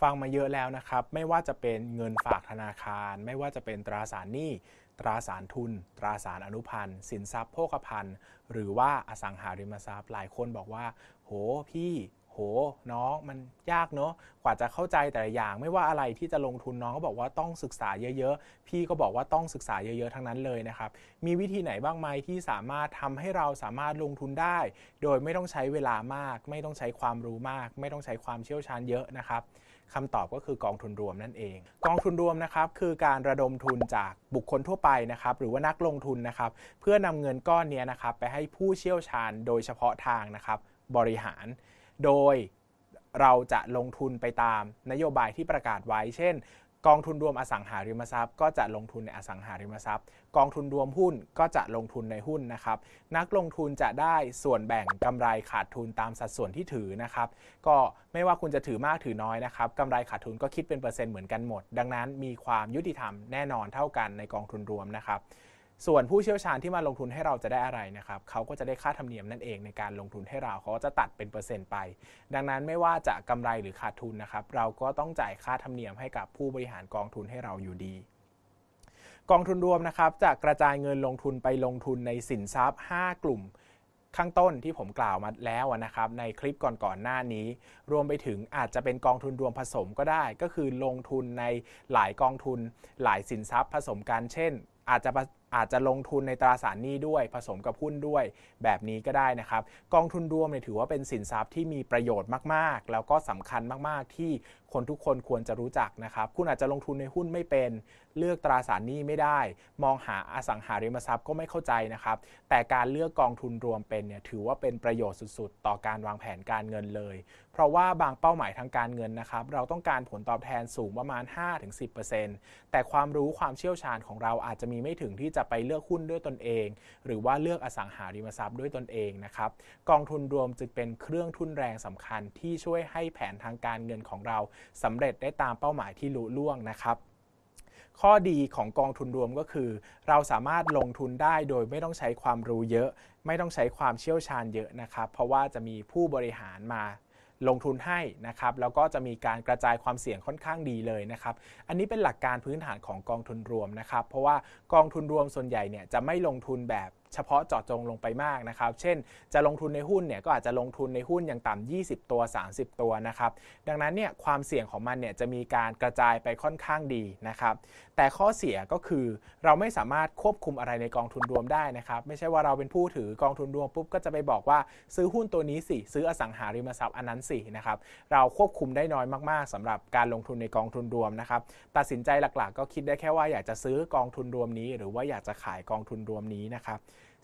[0.00, 4.50] ฟังมาเยอะแล้วนะครับ ไม่ว่าจะเป็นเงินฝากธนาคาร ไม่ว่าจะเป็นตราสารหนี้
[5.00, 8.14] ตราสารทุน ตราสารอนุพันธ์ สินทรัพย์โภคภัณฑ์
[8.52, 10.84] หรือว่าอสังหาริมทรัพย์ หลายคนบอกว่า
[11.24, 11.30] โห
[11.70, 11.92] พี่
[12.30, 12.38] โห
[12.92, 13.38] น้องมัน
[13.72, 14.12] ยากเนาะ
[14.44, 20.90] กว่าจะเข้าใจแต่ละอย่างไม่ว่าอะไรที่จะลงทุนน้องก็บอกว่าต้องศึกษาเยอะๆ พี่ก็บอกว่าต้องศึกษาเยอะๆ ทั้งนั้นเลยนะครับ
[21.26, 24.58] มีวิธีไหนบ้างไหมที่สามารถทำให้เราสามารถลงทุนได้
[25.02, 29.42] โดยไม่ต้องใช้เวลามาก ไม่ต้องใช้ความรู้มาก ไม่ต้องใช้ความเชี่ยวชาญเยอะนะครับ
[29.94, 40.58] คำตอบก็คือกองทุนรวมนั่นเอง กองทุนรวมนะครับคือการระดมทุนจากบุคคลทั่วไปนะครับหรือว่านักลงทุนนะครับเพื่อนำเงินก้อนนี้นะครับไปให้ผู้เชี่ยวชาญโดยเฉพาะทางนะครับ
[40.96, 41.46] บริหาร
[42.04, 42.36] โดย
[43.20, 46.34] เราจะลงทุนไปตามนโยบายที่ประกาศไว้ เช่น
[46.86, 50.04] กองทุนรวมอสังหาริมทรัพย์ ก็จะลงทุนในอสังหาริมทรัพย์
[50.36, 52.78] กองทุนรวมหุ้นก็จะลงทุนในหุ้นนะครับ
[53.16, 57.28] นักลงทุนจะได้ส่วนแบ่งกำไรขาดทุนตามสัดส่วนที่ถือนะครับ
[57.66, 57.76] ก็
[58.12, 65.20] ไม่ว่าคุณจะถือมากถือน้อยนะครับกำไรขาดทุนก็คิดเป็นเปอร์เซ็นต์เหมือนกันหมด ดังนั้นมีความยุติธรรมแน่นอนเท่ากันในกองทุนรวมนะครับ
[65.86, 71.76] ส่วนผู้เชี่ยวชาญที่มาลงทุนให้เราจะได้อะไรนะครับเขาก็จะได้ค่าธรรมเนียมนั่นเองในการลงทุนให้เราเขาก็จะตัดเป็นเปอร์เซ็นต์ไป
[72.34, 77.94] ดังนั้นไม่ว่าจะกำไรหรือขาดทุนนะครับเราก็ต้องจ่ายค่าธรรมเนียมให้กับผู้บริหารกองทุนให้เราอยู่ดี
[79.30, 83.42] กองทุนรวมนะครับจะกระจายเงินลงทุนไปลงทุนในสินทรัพย์ 5 กลุ่ม
[84.16, 87.46] ข้างต้นที่ผมกล่าวมาแล้วนะครับในคลิปก่อนๆหน้านี้
[87.90, 91.44] รวมไปถึงอาจจะเป็นกองทุนรวมผสมก็ได้ ก็คือลงทุนใน
[91.92, 92.58] หลายกองทุน
[93.02, 94.52] หลายสินทรัพย์ผสมกันเช่น
[94.90, 95.10] อาจจะ
[95.54, 98.24] อาจจะลงทุนในตราสารหนี้ด้วย ผสมกับหุ้นด้วย
[98.62, 99.62] แบบนี้ก็ได้นะครับ
[99.94, 104.32] กองทุนรวมเนี่ยถือว่าเป็นสินทรัพย์ที่มีประโยชน์มากๆ แล้วก็สำคัญมากๆ ที่
[104.72, 107.70] คนทุกคนควรจะรู้จักนะครับ คุณอาจจะลงทุนในหุ้นไม่เป็น
[108.18, 109.40] เลือกตราสารหนี้ไม่ได้
[109.82, 112.16] มองหาอสังหาริมทรัพย์ก็ไม่เข้าใจนะครับ
[112.48, 117.16] แต่การเลือกกองทุนรวมเป็นเนี่ยถือว่าเป็นประโยชน์สุดๆ ต่อการวางแผนการเงินเลย
[117.52, 121.22] เพราะว่าบางเป้าหมายทางการเงินนะครับ เราต้องการผลตอบแทนสูงประมาณ
[121.96, 126.66] 5-10%แต่ความรู้ความเชี่ยวชาญของเราอาจจะมีไม่ถึงที่จะจะไปเลือกหุ้นด้วยตนเอง
[127.04, 129.50] หรือว่าเลือกอสังหาริมทรัพย์ด้วยตนเองนะครับ
[129.90, 134.38] กองทุนรวมจึงเป็นเครื่องทุนแรงสำคัญที่ช่วยให้แผนทางการเงินของเรา
[134.82, 136.96] สำเร็จได้ตามเป้าหมายที่ลุล่วงนะครับ
[138.00, 139.70] ข้อดีของกองทุนรวมก็คือ
[140.08, 142.88] เราสามารถลงทุนได้โดยไม่ต้องใช้ความรู้เยอะ
[143.26, 146.84] ไม่ต้องใช้ความเชี่ยวชาญเยอะนะครับ เพราะว่าจะมีผู้บริหารมา
[147.48, 151.34] ลงทุนให้นะครับแล้วก็จะมีการกระจายความเสี่ยงค่อนข้างดีเลยนะครับ
[151.68, 154.36] อันนี้เป็นหลักการพื้นฐานของกองทุนรวมนะครับเพราะว่า
[154.74, 158.96] กองทุนรวมส่วนใหญ่เนี่ยจะไม่ลงทุนแบบ เฉพาะเจาะจงลงไปมากนะครับ เช่น
[159.34, 163.32] จะลงทุนในหุ้นเนี่ยก็อาจจะลงทุนในหุ้นอย่างต่ำ20 ตัว 30 ตัวนะครับ
[163.68, 167.54] ดังนั้นเนี่ยความเสี่ยงของมันเนี่ยจะมีการกระจายไปค่อนข้างดีนะครับ
[167.96, 169.06] แต่ข้อเสียก็คือ
[169.44, 174.58] เราไม่สามารถควบคุมอะไรในกองทุนรวมได้นะครับ ไม่ใช่ว่าเราเป็นผู้ถือกองทุนรวมปุ๊บก็จะไปบอกว่า
[174.96, 177.78] ซื้อหุ้นตัวนี้สิ ซื้ออสังหาริมทรัพย์อันนั้นสินะครับ
[178.12, 181.40] เราควบคุมได้น้อยมากๆสำหรับการลงทุนในกองทุนรวมนะครับ
[181.76, 186.78] ตัดสินใจหลักๆ ก็คิดได้แค่ว่าอยากจะซื้อกองทุนรวมนี้ หรือว่าอยากจะขายกองทุนรวมนี้นะครับ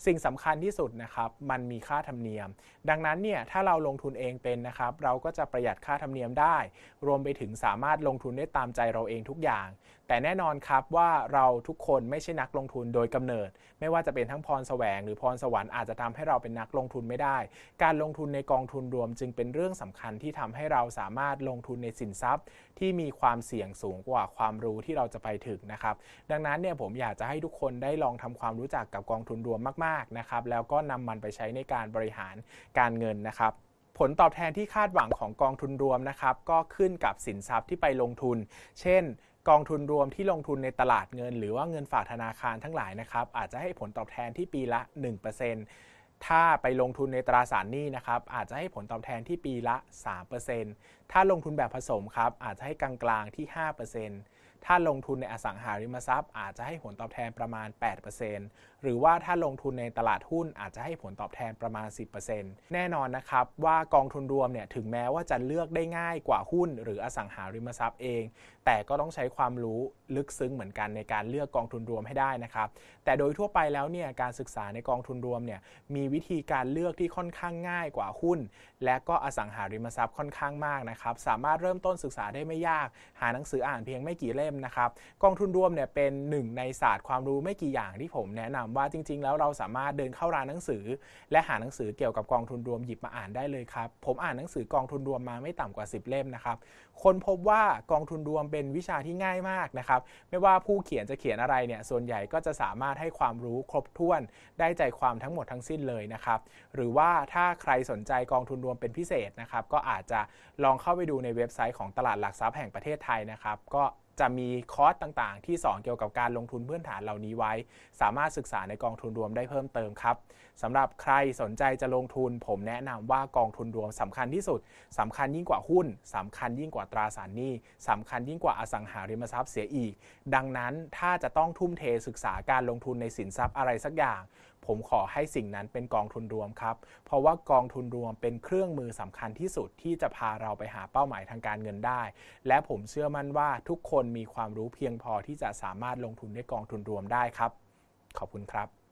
[0.06, 2.48] สิ่งสำคัญที่สุดนะครับมันมีค่าธรรมเนียม
[2.88, 6.56] ดังนั้นเนี่ยถ้าเราลงทุนเองเป็นนะครับเราก็จะประหยัดค่าธรรมเนียมได้
[7.06, 9.68] รวมไปถึงสามารถลงทุนได้ตามใจเราเองทุกอย่าง
[10.08, 13.50] แต่แน่นอนครับว่าเราทุกคนไม่ใช่นักลงทุนโดยกำเนิด
[13.80, 17.38] ไม่ว่าจะเป็นทั้งพรแสวงหรือพรสวรรค์อาจจะทำให้เราเป็นนักลงทุนไม่ได้
[17.82, 22.44] การลงทุนในกองทุนรวมจึงเป็นเรื่องสำคัญที่ทำให้เราสามารถลงทุนในสินทรัพย์
[22.78, 25.94] ที่มีความเสี่ยงสูงกว่าความรู้ที่เราจะไปถึงนะครับ
[26.30, 32.34] ดังนั้นเนี่ยผมอยากจะให้ทุกคนได้ลองทำความรู้จักกับกองทุนรวมมากๆนะครับแล้วก็นำมันไปใช้ในการบริหาร
[32.78, 33.52] การเงินนะครับ
[33.98, 38.36] ผลตอบแทนที่คาดหวังของกองทุนรวมนะครับก็ขึ้นกับสินทรัพย์ที่ไปลงทุน
[38.80, 39.04] เช่น
[39.48, 44.80] กองทุนรวมที่ลงทุนในตลาดเงิน หรือว่าเงินฝากธนาคารทั้งหลายนะครับ อาจจะให้ผลตอบแทนที่ปีละ
[45.52, 49.76] 1%ถ้าไปลงทุนในตราสารหนี้นะครับ อาจจะให้ผลตอบแทนที่ปีละ
[50.44, 53.46] 3%ถ้าลงทุนแบบผสมครับ อาจจะให้กลางๆที่
[54.12, 57.68] 5% ถ้าลงทุนในอสังหาริมทรัพย์ อาจจะให้ผลตอบแทนประมาณ
[58.24, 61.88] 8%หรือว่าถ้าลงทุนในตลาดหุ้นอาจจะให้ผลตอบแทนประมาณ
[62.30, 68.22] 10%แน่นอนนะครับว่ากองทุนรวมเนี่ยถึงแม้ว่าจะเลือกได้ง่ายกว่าหุ้น หรืออสังหาริมทรัพย์เอง
[68.66, 69.80] แต่ก็ต้องใช้ความรู้
[70.16, 72.68] ลึกซึ้งเหมือนกันในการเลือกกองทุนรวมให้ได้นะครับ
[73.04, 75.60] แต่โดยทั่วไปแล้วเนี่ยการศึกษาในกองทุนรวมเนี่ย
[75.94, 78.38] มีวิธีการเลือกที่ค่อนข้างง่ายกว่าหุ้น
[78.84, 82.86] และก็อสังหาริมทรัพย์ค่อนข้างมากนะครับสามารถเริ่มต้นศึกษาได้ไม่ยาก
[83.20, 84.90] หาหนังสืออ่านเพียงไม่กี่เล่มนะครับ
[85.22, 90.84] กองทุนรวมเนี่ยเป็นหนึ่งในศาสตร์ความรู้ไม่กี่อย่างที่ผมแนะนำว่าจริง ๆ แล้วเราสามารถเดินเข้าร้านหนังสือ
[91.32, 96.56] และหาหนังสือเกี่ยวกับกองทุนรวมหยิบมาอ่านได้เลยครับผมอ่านหนังสือกองทุนรวมมาไม่ต่ำกว่า 10 เล่มนะครับ
[97.02, 97.62] คนพบว่า
[97.92, 104.20] กองทุนรวมเป็นวิชาที่ง่ายมากนะครับไม่ว่าผู้เขียนจะเขียนอะไรเนี่ยส่วนใหญ่ก็จะสามารถให้ความรู้ครบถ้วน
[104.60, 106.40] ได้ใจความทั้งหมดทั้งสิ้นเลยนะครับ
[106.74, 110.20] หรือว่าถ้าใครสนใจกองทุนรวมเป็นพิเศษนะครับก็อาจจะ
[110.64, 113.84] ลองเข้าไปดูในเว็บไซต์ของตลาดหลักทรัพย์แห่งประเทศไทยนะครับก็
[114.20, 117.52] จะมีคอร์สต่างๆ ที่สอนเกี่ยวกับการลงทุนพื้นฐานเหล่านี้ไว้
[118.00, 120.16] สามารถศึกษาในกองทุนรวมได้เพิ่มเติมครับ
[120.62, 124.60] สำหรับใครสนใจจะลงทุน ผมแนะนำว่ากองทุนรวมสำคัญที่สุด
[124.98, 127.52] สำคัญยิ่งกว่าหุ้นสำคัญยิ่งกว่าตราสารหนี้
[127.88, 129.92] สำคัญยิ่งกว่าอสังหาริมทรัพย์เสียอีก
[130.34, 134.20] ดังนั้นถ้าจะต้องทุ่มเทศึกษาการลงทุนในสินทรัพย์อะไรสักอย่าง
[134.66, 142.02] ผมขอให้สิ่งนั้นเป็นกองทุนรวมครับ เพราะว่ากองทุนรวมเป็นเครื่องมือสำคัญที่สุดที่จะพาเราไปหาเป้าหมายทางการเงินได้
[142.46, 147.50] และผมเชื่อมั่นว่าทุกคนมีความรู้เพียงพอที่จะสามารถลงทุนในกองทุนรวมได้ครับ
[148.18, 148.74] ขอบคุณครับ